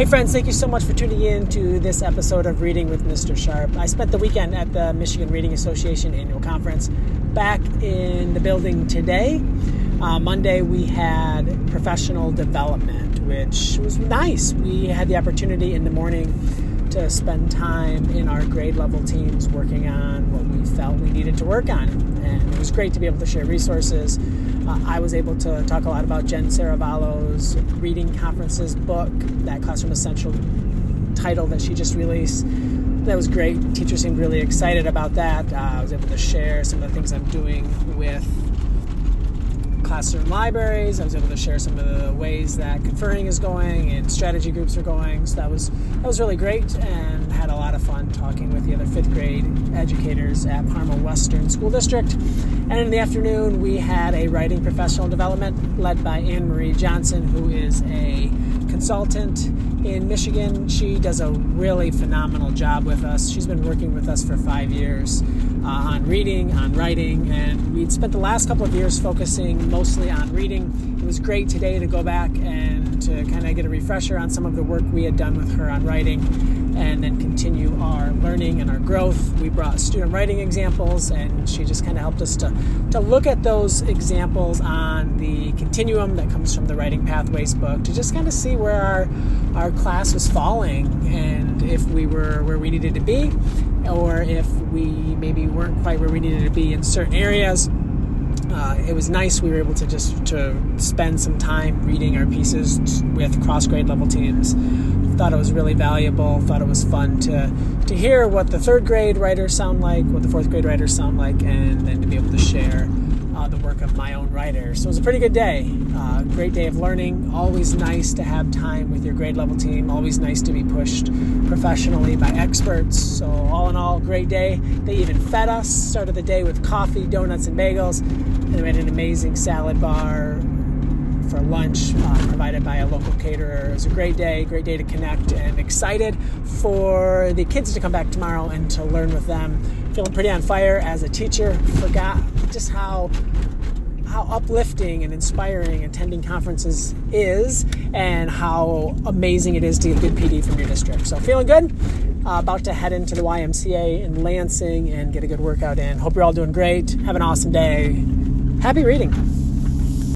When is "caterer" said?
133.14-133.68